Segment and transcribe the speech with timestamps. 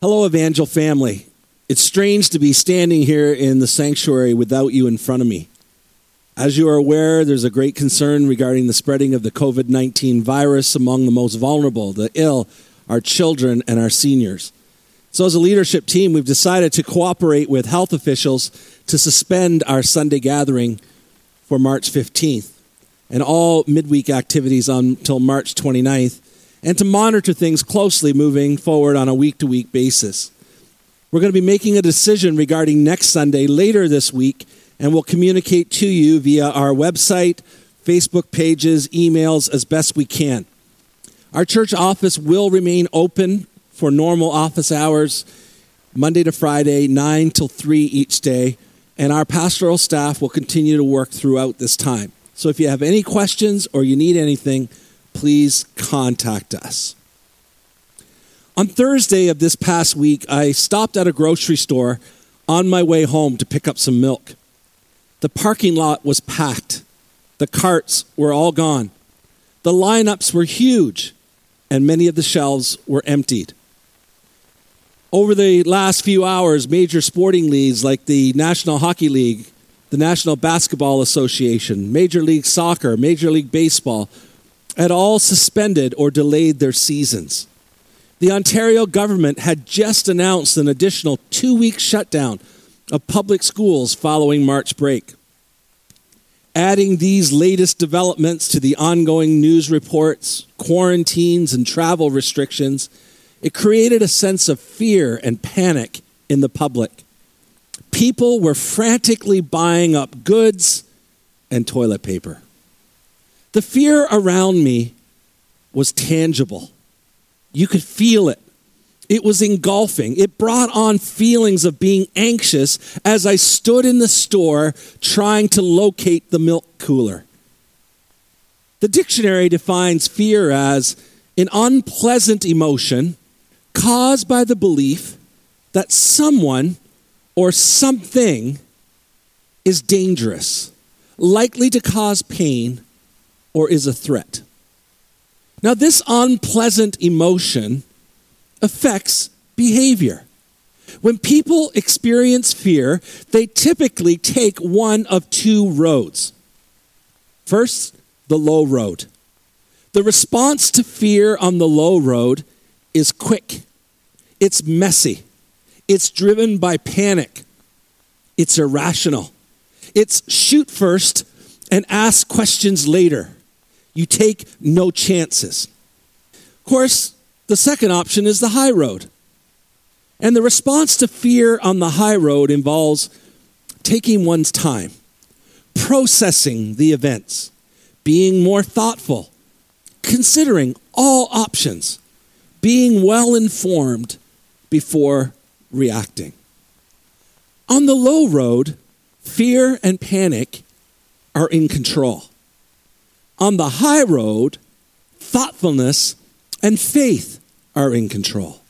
[0.00, 1.26] Hello, Evangel family.
[1.68, 5.48] It's strange to be standing here in the sanctuary without you in front of me.
[6.36, 10.22] As you are aware, there's a great concern regarding the spreading of the COVID 19
[10.22, 12.46] virus among the most vulnerable, the ill,
[12.88, 14.52] our children, and our seniors.
[15.10, 18.50] So, as a leadership team, we've decided to cooperate with health officials
[18.86, 20.78] to suspend our Sunday gathering
[21.42, 22.52] for March 15th
[23.10, 26.20] and all midweek activities until March 29th
[26.62, 30.30] and to monitor things closely moving forward on a week to week basis.
[31.10, 34.46] We're going to be making a decision regarding next Sunday later this week,
[34.78, 37.40] and we'll communicate to you via our website,
[37.84, 40.44] Facebook pages, emails as best we can.
[41.32, 45.24] Our church office will remain open for normal office hours,
[45.94, 48.58] Monday to Friday, 9 till 3 each day,
[48.98, 52.12] and our pastoral staff will continue to work throughout this time.
[52.34, 54.68] So if you have any questions or you need anything,
[55.18, 56.94] please contact us.
[58.56, 61.98] On Thursday of this past week, I stopped at a grocery store
[62.48, 64.36] on my way home to pick up some milk.
[65.18, 66.84] The parking lot was packed.
[67.38, 68.92] The carts were all gone.
[69.64, 71.14] The lineups were huge,
[71.68, 73.54] and many of the shelves were emptied.
[75.10, 79.46] Over the last few hours, major sporting leagues like the National Hockey League,
[79.90, 84.08] the National Basketball Association, Major League Soccer, Major League Baseball
[84.78, 87.48] had all suspended or delayed their seasons.
[88.20, 92.40] The Ontario government had just announced an additional two week shutdown
[92.90, 95.14] of public schools following March break.
[96.54, 102.88] Adding these latest developments to the ongoing news reports, quarantines, and travel restrictions,
[103.42, 107.04] it created a sense of fear and panic in the public.
[107.92, 110.82] People were frantically buying up goods
[111.50, 112.42] and toilet paper.
[113.58, 114.94] The fear around me
[115.72, 116.70] was tangible.
[117.52, 118.38] You could feel it.
[119.08, 120.16] It was engulfing.
[120.16, 125.60] It brought on feelings of being anxious as I stood in the store trying to
[125.60, 127.24] locate the milk cooler.
[128.78, 130.94] The dictionary defines fear as
[131.36, 133.16] an unpleasant emotion
[133.72, 135.16] caused by the belief
[135.72, 136.76] that someone
[137.34, 138.60] or something
[139.64, 140.70] is dangerous,
[141.16, 142.84] likely to cause pain,
[143.52, 144.42] or is a threat.
[145.62, 147.82] Now, this unpleasant emotion
[148.62, 150.24] affects behavior.
[151.00, 153.00] When people experience fear,
[153.32, 156.32] they typically take one of two roads.
[157.44, 157.96] First,
[158.28, 159.06] the low road.
[159.92, 162.44] The response to fear on the low road
[162.94, 163.62] is quick,
[164.38, 165.22] it's messy,
[165.88, 167.42] it's driven by panic,
[168.36, 169.32] it's irrational.
[169.94, 171.26] It's shoot first
[171.72, 173.30] and ask questions later.
[173.94, 175.68] You take no chances.
[176.34, 177.14] Of course,
[177.46, 179.06] the second option is the high road.
[180.20, 183.08] And the response to fear on the high road involves
[183.82, 184.90] taking one's time,
[185.74, 187.50] processing the events,
[188.04, 189.30] being more thoughtful,
[190.02, 191.98] considering all options,
[192.60, 194.16] being well informed
[194.70, 195.32] before
[195.70, 196.32] reacting.
[197.68, 198.76] On the low road,
[199.20, 200.62] fear and panic
[201.34, 202.24] are in control.
[203.38, 204.58] On the high road,
[205.18, 206.16] thoughtfulness
[206.62, 207.40] and faith
[207.74, 208.60] are in control.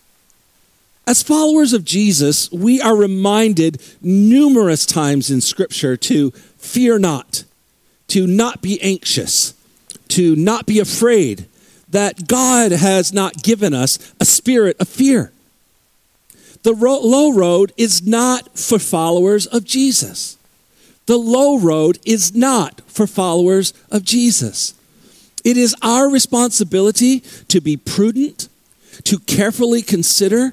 [1.07, 7.45] As followers of Jesus, we are reminded numerous times in Scripture to fear not,
[8.09, 9.55] to not be anxious,
[10.09, 11.47] to not be afraid,
[11.89, 15.33] that God has not given us a spirit of fear.
[16.63, 20.38] The low road is not for followers of Jesus.
[21.09, 24.75] The low road is not for followers of Jesus.
[25.43, 28.51] It is our responsibility to be prudent,
[29.05, 30.53] to carefully consider,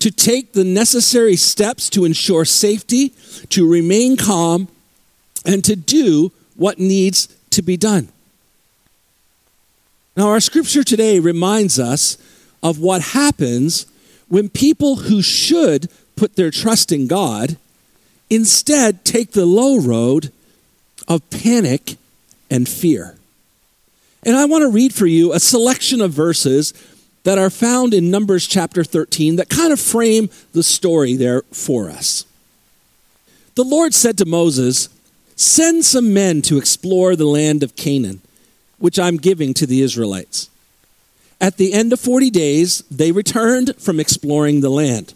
[0.00, 3.14] to take the necessary steps to ensure safety,
[3.48, 4.68] to remain calm,
[5.46, 8.08] and to do what needs to be done.
[10.14, 12.18] Now, our scripture today reminds us
[12.62, 13.86] of what happens
[14.28, 17.56] when people who should put their trust in God
[18.30, 20.32] instead take the low road
[21.08, 21.96] of panic
[22.50, 23.16] and fear.
[24.24, 26.74] And I want to read for you a selection of verses
[27.22, 31.90] that are found in Numbers chapter 13 that kind of frame the story there for
[31.90, 32.24] us.
[33.54, 34.88] The Lord said to Moses,
[35.34, 38.20] Send some men to explore the land of Canaan,
[38.78, 40.50] which I'm giving to the Israelites.
[41.40, 45.14] At the end of 40 days, they returned from exploring the land.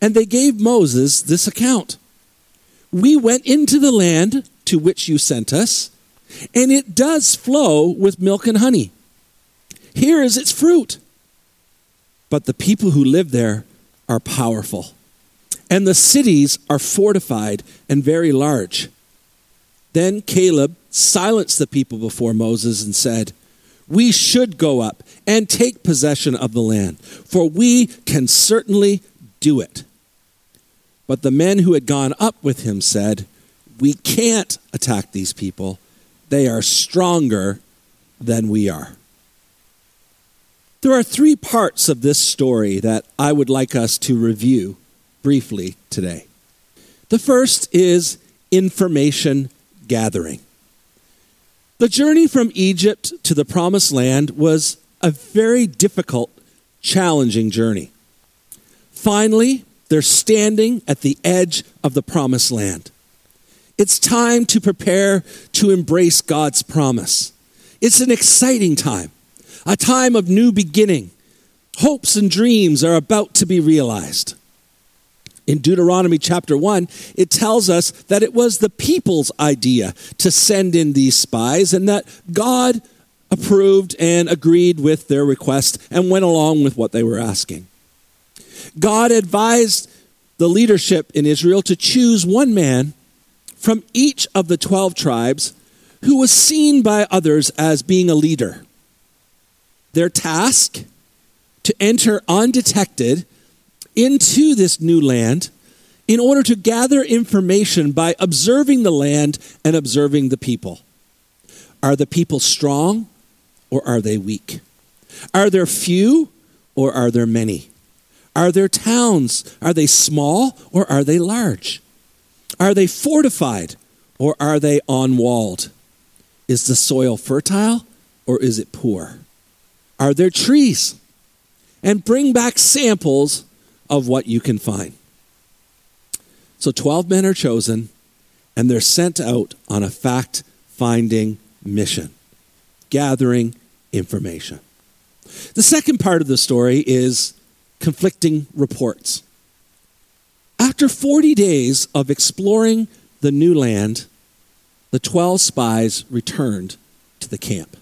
[0.00, 1.96] And they gave Moses this account
[2.92, 5.90] we went into the land to which you sent us,
[6.54, 8.90] and it does flow with milk and honey.
[9.94, 10.98] Here is its fruit.
[12.30, 13.64] But the people who live there
[14.08, 14.88] are powerful,
[15.70, 18.88] and the cities are fortified and very large.
[19.92, 23.32] Then Caleb silenced the people before Moses and said,
[23.86, 29.02] We should go up and take possession of the land, for we can certainly
[29.40, 29.84] do it.
[31.08, 33.26] But the men who had gone up with him said,
[33.80, 35.80] We can't attack these people.
[36.28, 37.58] They are stronger
[38.20, 38.92] than we are.
[40.82, 44.76] There are three parts of this story that I would like us to review
[45.24, 46.26] briefly today.
[47.08, 48.18] The first is
[48.50, 49.50] information
[49.88, 50.40] gathering.
[51.78, 56.30] The journey from Egypt to the promised land was a very difficult,
[56.82, 57.90] challenging journey.
[58.92, 62.90] Finally, they're standing at the edge of the promised land.
[63.76, 67.32] It's time to prepare to embrace God's promise.
[67.80, 69.12] It's an exciting time,
[69.64, 71.10] a time of new beginning.
[71.78, 74.34] Hopes and dreams are about to be realized.
[75.46, 80.74] In Deuteronomy chapter 1, it tells us that it was the people's idea to send
[80.74, 82.82] in these spies and that God
[83.30, 87.66] approved and agreed with their request and went along with what they were asking.
[88.78, 89.90] God advised
[90.38, 92.94] the leadership in Israel to choose one man
[93.56, 95.52] from each of the 12 tribes
[96.04, 98.64] who was seen by others as being a leader.
[99.92, 100.84] Their task
[101.64, 103.26] to enter undetected
[103.96, 105.50] into this new land
[106.06, 110.80] in order to gather information by observing the land and observing the people.
[111.82, 113.08] Are the people strong
[113.70, 114.60] or are they weak?
[115.34, 116.30] Are there few
[116.74, 117.68] or are there many?
[118.38, 119.56] Are there towns?
[119.60, 121.82] Are they small or are they large?
[122.60, 123.74] Are they fortified
[124.16, 125.70] or are they unwalled?
[126.46, 127.84] Is the soil fertile
[128.26, 129.18] or is it poor?
[129.98, 130.94] Are there trees?
[131.82, 133.44] And bring back samples
[133.90, 134.92] of what you can find.
[136.60, 137.88] So 12 men are chosen
[138.56, 142.10] and they're sent out on a fact finding mission,
[142.88, 143.56] gathering
[143.92, 144.60] information.
[145.54, 147.34] The second part of the story is
[147.80, 149.22] conflicting reports.
[150.58, 152.88] After 40 days of exploring
[153.20, 154.06] the new land,
[154.90, 156.76] the 12 spies returned
[157.20, 157.76] to the camp.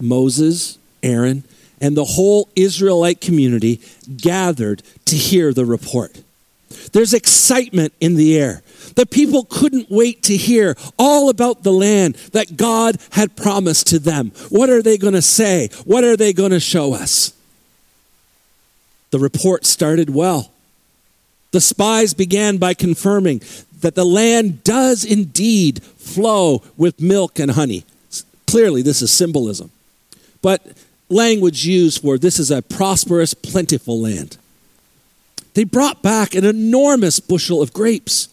[0.00, 1.44] Moses, Aaron,
[1.80, 3.80] and the whole Israelite community
[4.16, 6.22] gathered to hear the report.
[6.92, 8.62] There's excitement in the air.
[8.94, 13.98] The people couldn't wait to hear all about the land that God had promised to
[13.98, 14.32] them.
[14.48, 15.68] What are they going to say?
[15.84, 17.32] What are they going to show us?
[19.10, 20.50] The report started well.
[21.50, 23.40] The spies began by confirming
[23.80, 27.84] that the land does indeed flow with milk and honey.
[28.46, 29.70] Clearly, this is symbolism.
[30.42, 30.66] But
[31.08, 34.36] language used for this is a prosperous, plentiful land.
[35.54, 38.28] They brought back an enormous bushel of grapes.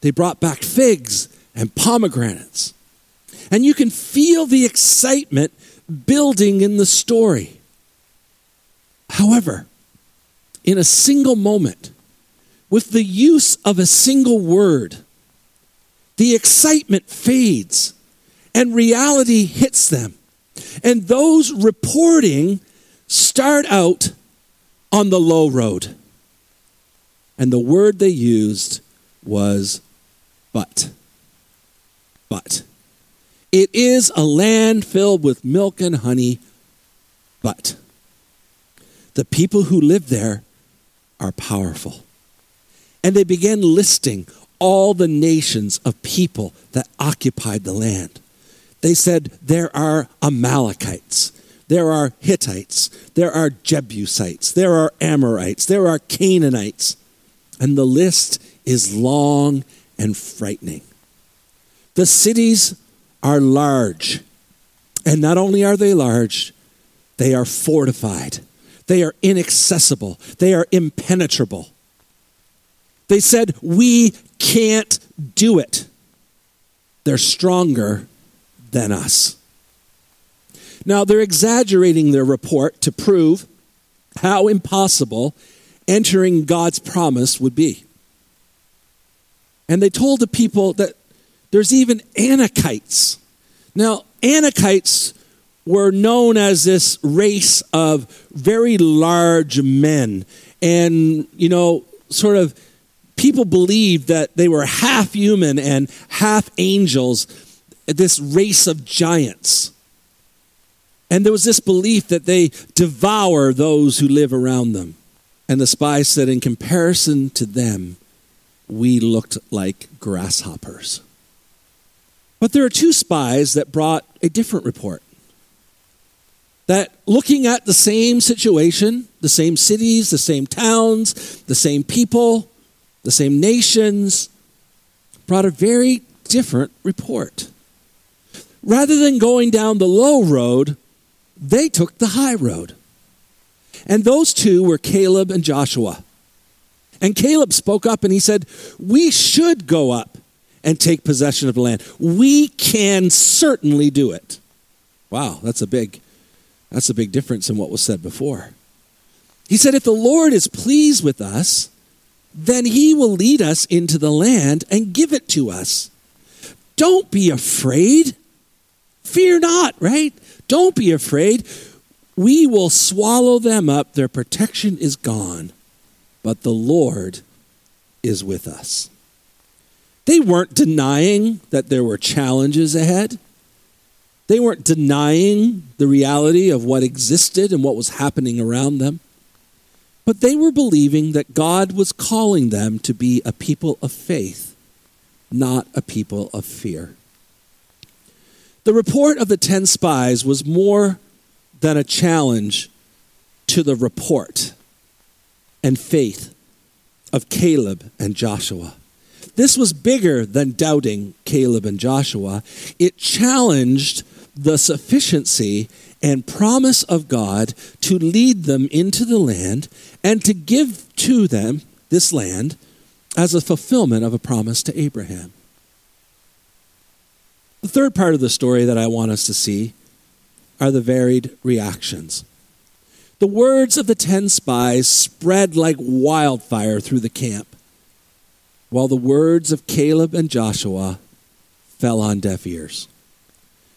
[0.00, 2.74] They brought back figs and pomegranates.
[3.50, 5.52] And you can feel the excitement
[6.06, 7.60] building in the story.
[9.10, 9.66] However,
[10.66, 11.92] in a single moment,
[12.68, 14.96] with the use of a single word,
[16.16, 17.94] the excitement fades
[18.54, 20.14] and reality hits them.
[20.82, 22.60] And those reporting
[23.06, 24.10] start out
[24.90, 25.94] on the low road.
[27.38, 28.80] And the word they used
[29.24, 29.80] was
[30.52, 30.90] but.
[32.28, 32.62] But.
[33.52, 36.40] It is a land filled with milk and honey,
[37.42, 37.76] but.
[39.14, 40.42] The people who live there
[41.20, 42.04] are powerful.
[43.02, 44.26] And they began listing
[44.58, 48.20] all the nations of people that occupied the land.
[48.80, 51.32] They said there are Amalekites,
[51.68, 56.96] there are Hittites, there are Jebusites, there are Amorites, there are Canaanites.
[57.58, 59.64] And the list is long
[59.98, 60.82] and frightening.
[61.94, 62.78] The cities
[63.22, 64.20] are large.
[65.06, 66.52] And not only are they large,
[67.16, 68.40] they are fortified.
[68.86, 70.18] They are inaccessible.
[70.38, 71.68] They are impenetrable.
[73.08, 74.98] They said, We can't
[75.34, 75.86] do it.
[77.04, 78.06] They're stronger
[78.70, 79.36] than us.
[80.84, 83.46] Now, they're exaggerating their report to prove
[84.18, 85.34] how impossible
[85.88, 87.84] entering God's promise would be.
[89.68, 90.94] And they told the people that
[91.50, 93.18] there's even Anakites.
[93.74, 95.12] Now, Anakites
[95.66, 100.24] were known as this race of very large men.
[100.62, 102.58] And, you know, sort of
[103.16, 107.26] people believed that they were half human and half angels,
[107.86, 109.72] this race of giants.
[111.10, 114.94] And there was this belief that they devour those who live around them.
[115.48, 117.96] And the spies said, In comparison to them,
[118.68, 121.00] we looked like grasshoppers.
[122.40, 125.02] But there are two spies that brought a different report.
[126.66, 132.48] That looking at the same situation, the same cities, the same towns, the same people,
[133.04, 134.28] the same nations,
[135.26, 137.48] brought a very different report.
[138.62, 140.76] Rather than going down the low road,
[141.36, 142.74] they took the high road.
[143.86, 146.02] And those two were Caleb and Joshua.
[147.00, 148.46] And Caleb spoke up and he said,
[148.78, 150.18] We should go up
[150.64, 151.84] and take possession of the land.
[152.00, 154.40] We can certainly do it.
[155.10, 156.00] Wow, that's a big
[156.70, 158.50] that's a big difference in what was said before.
[159.48, 161.70] He said if the Lord is pleased with us,
[162.34, 165.90] then he will lead us into the land and give it to us.
[166.76, 168.16] Don't be afraid.
[169.04, 170.12] Fear not, right?
[170.48, 171.46] Don't be afraid.
[172.16, 173.92] We will swallow them up.
[173.92, 175.52] Their protection is gone,
[176.22, 177.20] but the Lord
[178.02, 178.90] is with us.
[180.04, 183.18] They weren't denying that there were challenges ahead.
[184.28, 189.00] They weren't denying the reality of what existed and what was happening around them.
[190.04, 194.56] But they were believing that God was calling them to be a people of faith,
[195.30, 196.94] not a people of fear.
[198.64, 200.98] The report of the 10 spies was more
[201.60, 202.68] than a challenge
[203.48, 204.54] to the report
[205.62, 206.34] and faith
[207.12, 208.74] of Caleb and Joshua.
[209.36, 212.42] This was bigger than doubting Caleb and Joshua.
[212.78, 214.02] It challenged
[214.36, 215.68] the sufficiency
[216.02, 219.68] and promise of God to lead them into the land
[220.04, 222.56] and to give to them this land
[223.16, 225.32] as a fulfillment of a promise to Abraham.
[227.62, 229.72] The third part of the story that I want us to see
[230.60, 232.24] are the varied reactions.
[233.18, 237.48] The words of the ten spies spread like wildfire through the camp
[238.68, 240.98] while the words of Caleb and Joshua
[241.78, 242.88] fell on deaf ears.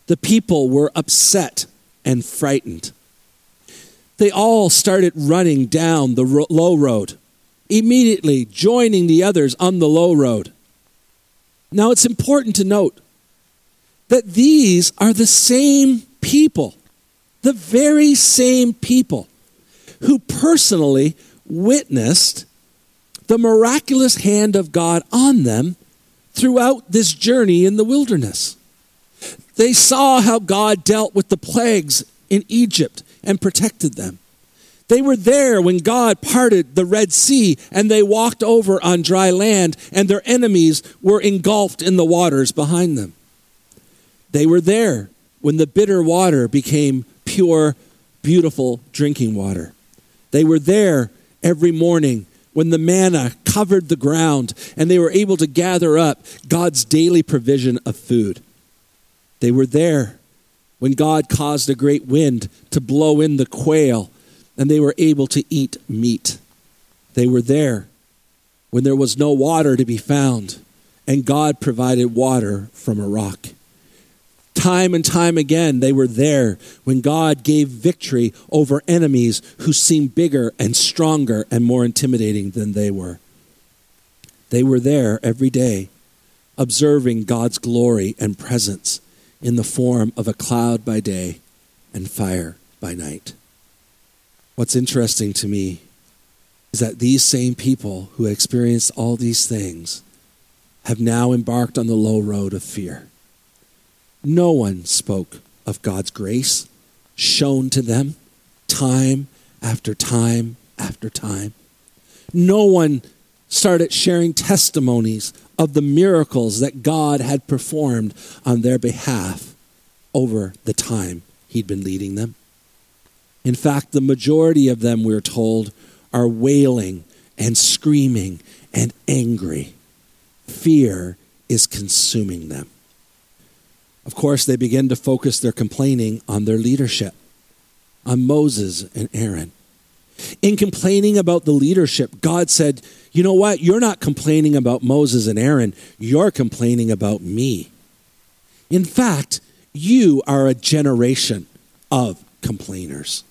[0.10, 1.68] The people were upset
[2.04, 2.92] and frightened.
[4.18, 7.14] They all started running down the ro- low road,
[7.70, 10.52] immediately joining the others on the low road.
[11.72, 13.00] Now it's important to note
[14.08, 16.74] that these are the same people,
[17.44, 19.28] the very same people
[20.00, 22.46] who personally witnessed
[23.28, 25.76] the miraculous hand of God on them
[26.34, 28.56] throughout this journey in the wilderness.
[29.60, 34.18] They saw how God dealt with the plagues in Egypt and protected them.
[34.88, 39.32] They were there when God parted the Red Sea and they walked over on dry
[39.32, 43.12] land and their enemies were engulfed in the waters behind them.
[44.32, 45.10] They were there
[45.42, 47.76] when the bitter water became pure,
[48.22, 49.74] beautiful drinking water.
[50.32, 51.12] They were there
[51.44, 56.24] every morning when the manna covered the ground and they were able to gather up
[56.48, 58.42] God's daily provision of food.
[59.40, 60.20] They were there
[60.80, 64.10] when God caused a great wind to blow in the quail
[64.58, 66.38] and they were able to eat meat.
[67.14, 67.88] They were there
[68.70, 70.60] when there was no water to be found
[71.08, 73.48] and God provided water from a rock.
[74.54, 80.16] Time and time again, they were there when God gave victory over enemies who seemed
[80.16, 83.20] bigger and stronger and more intimidating than they were.
[84.50, 85.90] They were there every day,
[86.58, 89.00] observing God's glory and presence
[89.42, 91.40] in the form of a cloud by day
[91.94, 93.34] and fire by night.
[94.56, 95.82] What's interesting to me
[96.74, 100.04] is that these same people who experienced all these things
[100.86, 103.08] have now embarked on the low road of fear.
[104.24, 106.68] No one spoke of God's grace
[107.16, 108.16] shown to them
[108.68, 109.28] time
[109.62, 111.54] after time after time.
[112.34, 113.02] No one
[113.50, 118.14] started sharing testimonies of the miracles that God had performed
[118.46, 119.54] on their behalf
[120.14, 122.36] over the time he'd been leading them.
[123.44, 125.72] In fact, the majority of them, we're told,
[126.14, 127.04] are wailing
[127.38, 128.40] and screaming
[128.74, 129.74] and angry.
[130.48, 132.70] Fear is consuming them.
[134.06, 137.14] Of course, they begin to focus their complaining on their leadership,
[138.06, 139.52] on Moses and Aaron.
[140.42, 143.62] In complaining about the leadership, God said, You know what?
[143.62, 147.70] You're not complaining about Moses and Aaron, you're complaining about me.
[148.70, 149.42] In fact,
[149.74, 151.48] you are a generation
[151.92, 153.24] of complainers.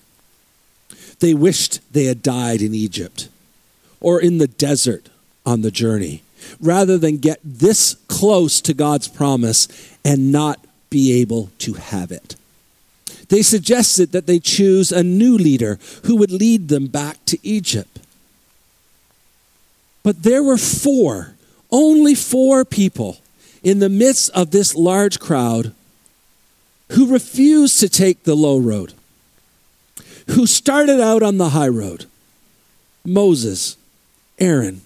[1.19, 3.29] They wished they had died in Egypt
[3.99, 5.09] or in the desert
[5.45, 6.23] on the journey
[6.61, 9.67] rather than get this close to God's promise
[10.05, 12.35] and not be able to have it.
[13.29, 17.99] They suggested that they choose a new leader who would lead them back to Egypt.
[20.03, 21.35] But there were four,
[21.71, 23.19] only four people
[23.61, 25.73] in the midst of this large crowd
[26.93, 28.93] who refused to take the low road,
[30.29, 32.05] who started out on the high road
[33.05, 33.77] Moses,
[34.39, 34.81] Aaron,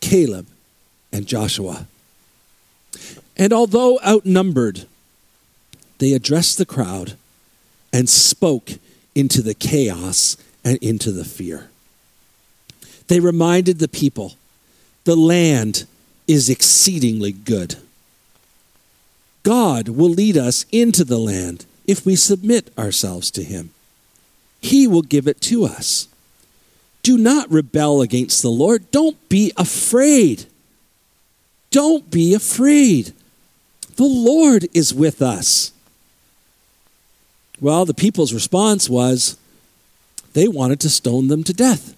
[0.00, 0.46] Caleb,
[1.12, 1.86] and Joshua.
[3.36, 4.86] And although outnumbered,
[5.98, 7.16] they addressed the crowd
[7.92, 8.72] and spoke
[9.14, 11.70] into the chaos and into the fear.
[13.08, 14.34] They reminded the people
[15.04, 15.86] the land
[16.26, 17.76] is exceedingly good.
[19.42, 23.70] God will lead us into the land if we submit ourselves to Him.
[24.60, 26.08] He will give it to us.
[27.02, 28.90] Do not rebel against the Lord.
[28.90, 30.44] Don't be afraid.
[31.70, 33.12] Don't be afraid.
[33.96, 35.72] The Lord is with us.
[37.60, 39.36] Well, the people's response was
[40.32, 41.94] they wanted to stone them to death.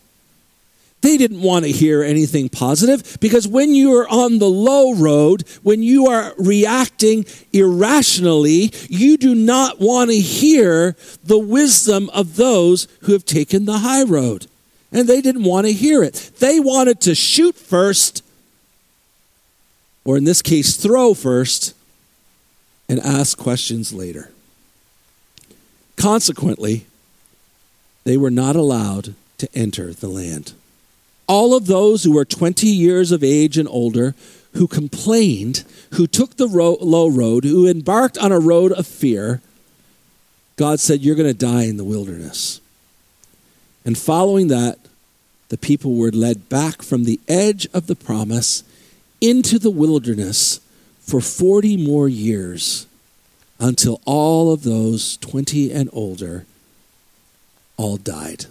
[1.02, 5.44] They didn't want to hear anything positive because when you are on the low road,
[5.62, 12.86] when you are reacting irrationally, you do not want to hear the wisdom of those
[13.02, 14.46] who have taken the high road.
[14.92, 16.32] And they didn't want to hear it.
[16.38, 18.22] They wanted to shoot first,
[20.04, 21.74] or in this case, throw first,
[22.88, 24.30] and ask questions later.
[26.00, 26.87] Consequently,
[28.04, 30.54] they were not allowed to enter the land.
[31.26, 34.14] All of those who were 20 years of age and older,
[34.54, 39.42] who complained, who took the ro- low road, who embarked on a road of fear,
[40.57, 42.62] God said, You're going to die in the wilderness.
[43.85, 44.78] And following that,
[45.50, 48.64] the people were led back from the edge of the promise
[49.21, 50.61] into the wilderness
[51.00, 52.87] for 40 more years
[53.60, 56.46] until all of those 20 and older
[57.76, 58.46] all died.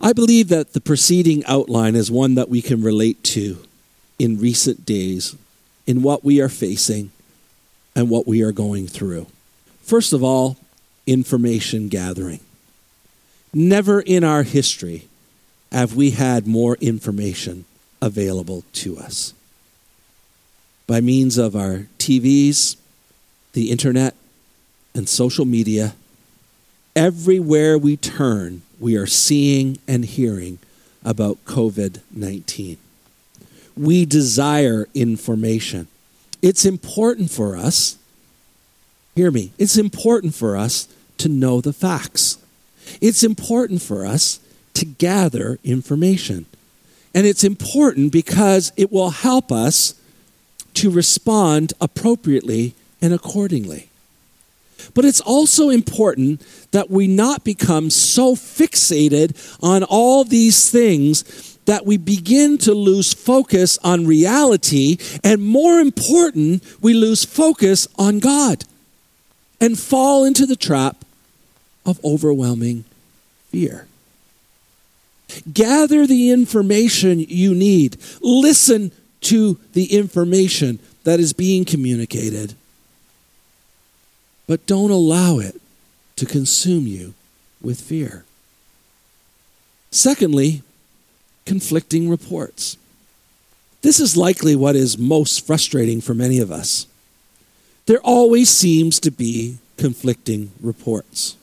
[0.00, 3.58] I believe that the preceding outline is one that we can relate to
[4.18, 5.36] in recent days
[5.86, 7.10] in what we are facing
[7.94, 9.26] and what we are going through.
[9.82, 10.56] First of all,
[11.06, 12.40] information gathering.
[13.52, 15.08] Never in our history
[15.70, 17.64] have we had more information
[18.00, 19.34] available to us.
[20.86, 22.76] By means of our TVs,
[23.52, 24.14] the internet,
[24.94, 25.94] and social media,
[26.94, 30.58] everywhere we turn, we are seeing and hearing
[31.04, 32.76] about COVID 19.
[33.76, 35.88] We desire information.
[36.42, 37.96] It's important for us,
[39.14, 40.88] hear me, it's important for us
[41.18, 42.38] to know the facts.
[43.00, 44.40] It's important for us
[44.74, 46.46] to gather information.
[47.14, 49.94] And it's important because it will help us
[50.74, 53.88] to respond appropriately and accordingly.
[54.94, 61.86] But it's also important that we not become so fixated on all these things that
[61.86, 68.64] we begin to lose focus on reality, and more important, we lose focus on God
[69.60, 70.96] and fall into the trap
[71.86, 72.84] of overwhelming
[73.50, 73.86] fear.
[75.52, 78.90] Gather the information you need, listen
[79.22, 82.54] to the information that is being communicated
[84.46, 85.60] but don't allow it
[86.16, 87.14] to consume you
[87.60, 88.24] with fear.
[89.90, 90.62] Secondly,
[91.44, 92.76] conflicting reports.
[93.82, 96.86] This is likely what is most frustrating for many of us.
[97.86, 101.36] There always seems to be conflicting reports,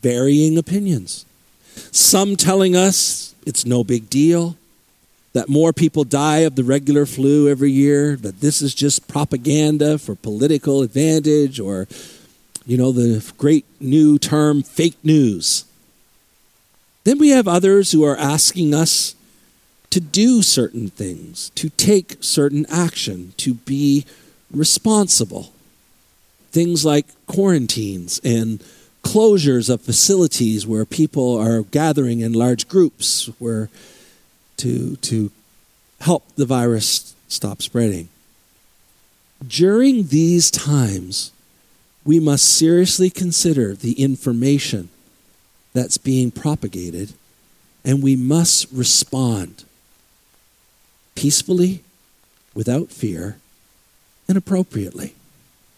[0.00, 1.26] varying opinions.
[1.92, 4.56] Some telling us it's no big deal,
[5.34, 9.98] that more people die of the regular flu every year, that this is just propaganda
[9.98, 11.86] for political advantage or
[12.68, 15.64] you know, the great new term fake news.
[17.04, 19.14] Then we have others who are asking us
[19.88, 24.04] to do certain things, to take certain action, to be
[24.50, 25.50] responsible.
[26.52, 28.62] Things like quarantines and
[29.02, 33.70] closures of facilities where people are gathering in large groups where
[34.58, 35.30] to, to
[36.00, 38.10] help the virus stop spreading.
[39.46, 41.32] During these times,
[42.08, 44.88] we must seriously consider the information
[45.74, 47.12] that's being propagated
[47.84, 49.64] and we must respond
[51.14, 51.84] peacefully,
[52.54, 53.36] without fear,
[54.26, 55.14] and appropriately.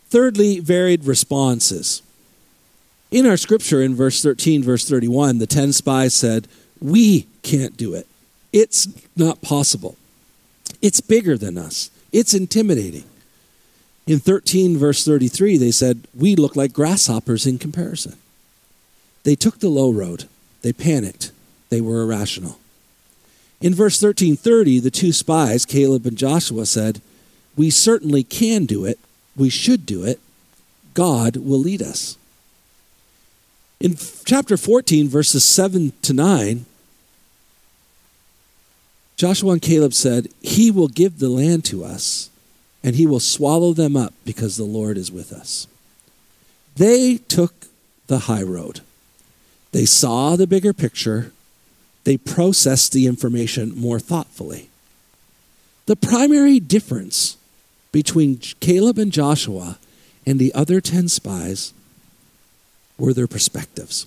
[0.08, 2.00] Thirdly, varied responses.
[3.10, 6.46] In our scripture, in verse 13, verse 31, the 10 spies said,
[6.80, 8.06] We can't do it.
[8.52, 9.96] It's not possible.
[10.80, 13.09] It's bigger than us, it's intimidating.
[14.10, 18.16] In 13, verse 33, they said, We look like grasshoppers in comparison.
[19.22, 20.24] They took the low road.
[20.62, 21.30] They panicked.
[21.68, 22.58] They were irrational.
[23.60, 27.00] In verse 1330, the two spies, Caleb and Joshua, said,
[27.56, 28.98] We certainly can do it.
[29.36, 30.18] We should do it.
[30.92, 32.18] God will lead us.
[33.78, 33.94] In
[34.24, 36.66] chapter 14, verses 7 to 9,
[39.16, 42.28] Joshua and Caleb said, He will give the land to us,
[42.82, 45.66] and he will swallow them up because the Lord is with us.
[46.76, 47.66] They took
[48.06, 48.80] the high road.
[49.72, 51.32] They saw the bigger picture.
[52.04, 54.70] They processed the information more thoughtfully.
[55.86, 57.36] The primary difference
[57.92, 59.78] between Caleb and Joshua
[60.26, 61.72] and the other 10 spies
[62.98, 64.06] were their perspectives.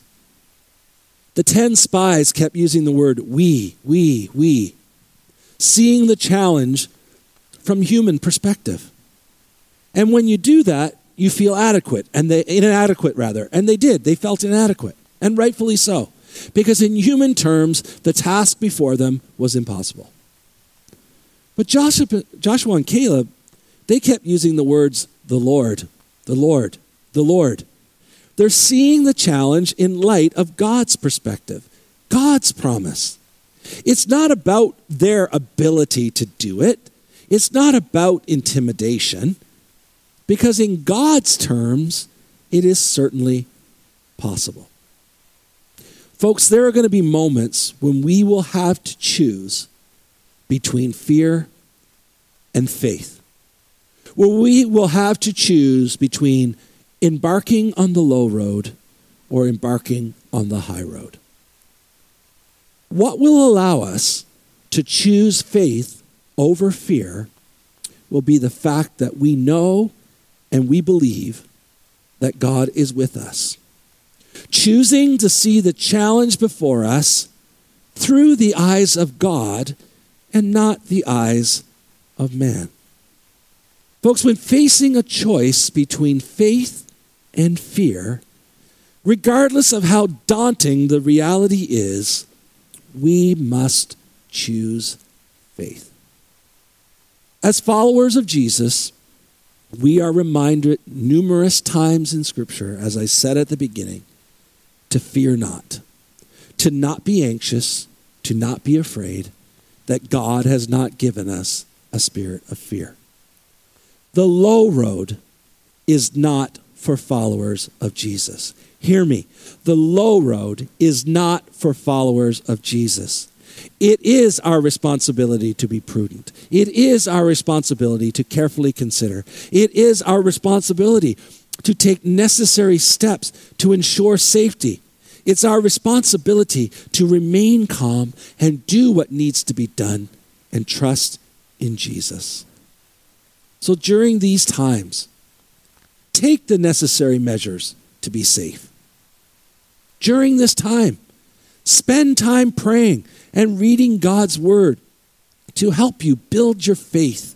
[1.36, 4.76] The 10 spies kept using the word we, we, we,
[5.58, 6.88] seeing the challenge
[7.64, 8.92] from human perspective.
[9.96, 13.50] And when you do that, you feel adequate and they inadequate rather.
[13.52, 14.04] And they did.
[14.04, 16.10] They felt inadequate, and rightfully so.
[16.54, 20.10] Because in human terms, the task before them was impossible.
[21.56, 23.28] But Joshua, Joshua and Caleb,
[23.88, 25.88] they kept using the words the Lord,
[26.26, 26.78] the Lord,
[27.14, 27.64] the Lord.
[28.36, 31.70] They're seeing the challenge in light of God's perspective,
[32.10, 33.20] God's promise.
[33.86, 36.90] It's not about their ability to do it,
[37.34, 39.38] it's not about intimidation,
[40.28, 42.08] because in God's terms,
[42.52, 43.48] it is certainly
[44.18, 44.70] possible.
[46.18, 49.68] Folks, there are going to be moments when we will have to choose
[50.48, 51.48] between fear
[52.54, 53.20] and faith,
[54.14, 56.56] where we will have to choose between
[57.02, 58.76] embarking on the low road
[59.32, 61.18] or embarking on the high road.
[62.90, 64.24] What will allow us
[64.70, 66.03] to choose faith
[66.38, 67.28] over fear
[68.10, 69.92] will be the fact that we know
[70.52, 71.48] and we believe
[72.20, 73.58] that God is with us.
[74.50, 77.28] Choosing to see the challenge before us
[77.96, 79.76] through the eyes of God
[80.34, 81.64] and not the eyes
[82.18, 82.70] of man.
[84.02, 86.92] Folks, when facing a choice between faith
[87.34, 88.22] and fear,
[89.06, 92.26] regardless of how daunting the reality is,
[93.00, 93.98] we must
[94.30, 94.98] choose
[95.56, 95.93] faith.
[97.44, 98.94] As followers of Jesus,
[99.78, 104.04] we are reminded numerous times in Scripture, as I said at the beginning,
[104.90, 105.82] to fear not,
[106.58, 107.88] to not be anxious,
[108.24, 109.30] to not be afraid,
[109.88, 112.96] that God has not given us a spirit of fear.
[114.14, 115.18] The low road
[115.86, 118.54] is not for followers of Jesus.
[118.80, 119.28] Hear me.
[119.66, 123.28] The low road is not for followers of Jesus.
[123.80, 126.32] It is our responsibility to be prudent.
[126.52, 129.26] It is our responsibility to carefully consider.
[129.52, 131.18] It is our responsibility
[131.64, 134.82] to take necessary steps to ensure safety.
[135.26, 140.10] It's our responsibility to remain calm and do what needs to be done
[140.52, 141.20] and trust
[141.60, 142.46] in Jesus.
[143.60, 145.08] So during these times,
[146.12, 148.70] take the necessary measures to be safe.
[150.02, 150.98] During this time,
[151.64, 154.80] spend time praying and reading God's word
[155.56, 157.36] to help you build your faith,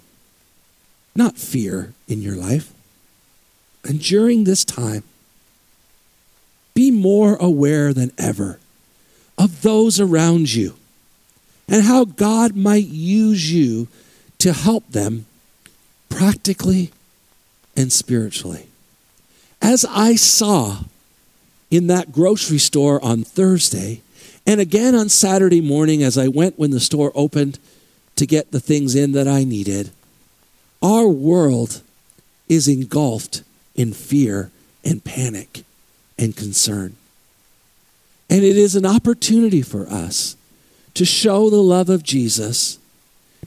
[1.15, 2.73] not fear, in your life.
[3.83, 5.03] And during this time,
[6.73, 8.59] be more aware than ever
[9.37, 10.75] of those around you
[11.67, 13.87] and how God might use you
[14.39, 15.25] to help them
[16.09, 16.91] practically
[17.75, 18.67] and spiritually.
[19.61, 20.83] As I saw
[21.69, 24.01] in that grocery store on Thursday,
[24.47, 27.59] and again on Saturday morning as I went when the store opened
[28.15, 29.91] to get the things in that I needed,
[30.81, 31.83] our world
[32.49, 33.43] is engulfed
[33.75, 34.49] in fear
[34.83, 35.63] and panic
[36.17, 36.95] and concern.
[38.29, 40.35] And it is an opportunity for us
[40.95, 42.79] to show the love of Jesus,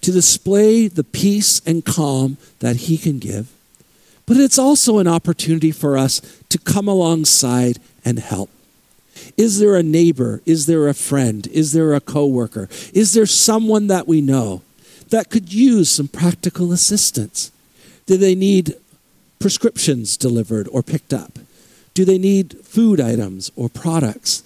[0.03, 3.53] to display the peace and calm that he can give
[4.31, 8.49] but it's also an opportunity for us to come alongside and help.
[9.41, 10.43] Is there a neighbor?
[10.45, 11.47] Is there a friend?
[11.47, 12.69] Is there a coworker?
[12.93, 14.63] Is there someone that we know
[15.09, 17.51] that could use some practical assistance?
[18.07, 18.75] Do they need
[19.39, 21.39] prescriptions delivered or picked up?
[21.95, 24.43] Do they need food items or products?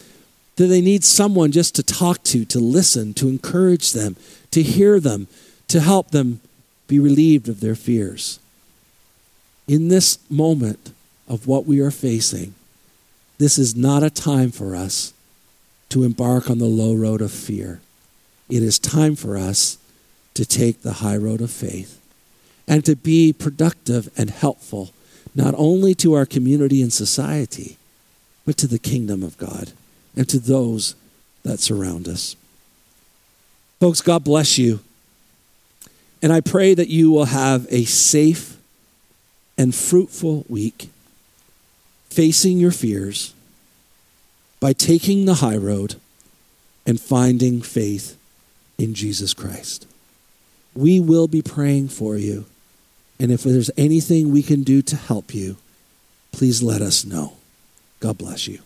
[0.57, 4.14] Do they need someone just to talk to, to listen, to encourage them,
[4.52, 5.26] to hear them,
[5.68, 6.40] to help them
[6.87, 8.38] be relieved of their fears?
[9.66, 10.92] in this moment
[11.28, 12.54] of what we are facing,
[13.38, 15.12] this is not a time for us
[15.90, 17.80] to embark on the low road of fear.
[18.48, 19.78] It is time for us
[20.34, 22.00] to take the high road of faith
[22.66, 24.90] and to be productive and helpful,
[25.34, 27.78] not only to our community and society,
[28.46, 29.72] but to the kingdom of God
[30.16, 30.94] and to those
[31.42, 32.36] that surround us.
[33.80, 34.80] Folks, God bless you.
[36.22, 38.56] And I pray that you will have a safe
[39.58, 40.88] and fruitful week
[42.14, 43.35] facing your fears
[44.61, 45.96] by taking the high road
[46.87, 48.16] and finding faith
[48.79, 49.87] in Jesus Christ.
[50.74, 52.46] We will be praying for you.
[53.18, 55.57] And if there's anything we can do to help you,
[56.33, 57.35] please let us know.
[58.00, 58.61] God bless you.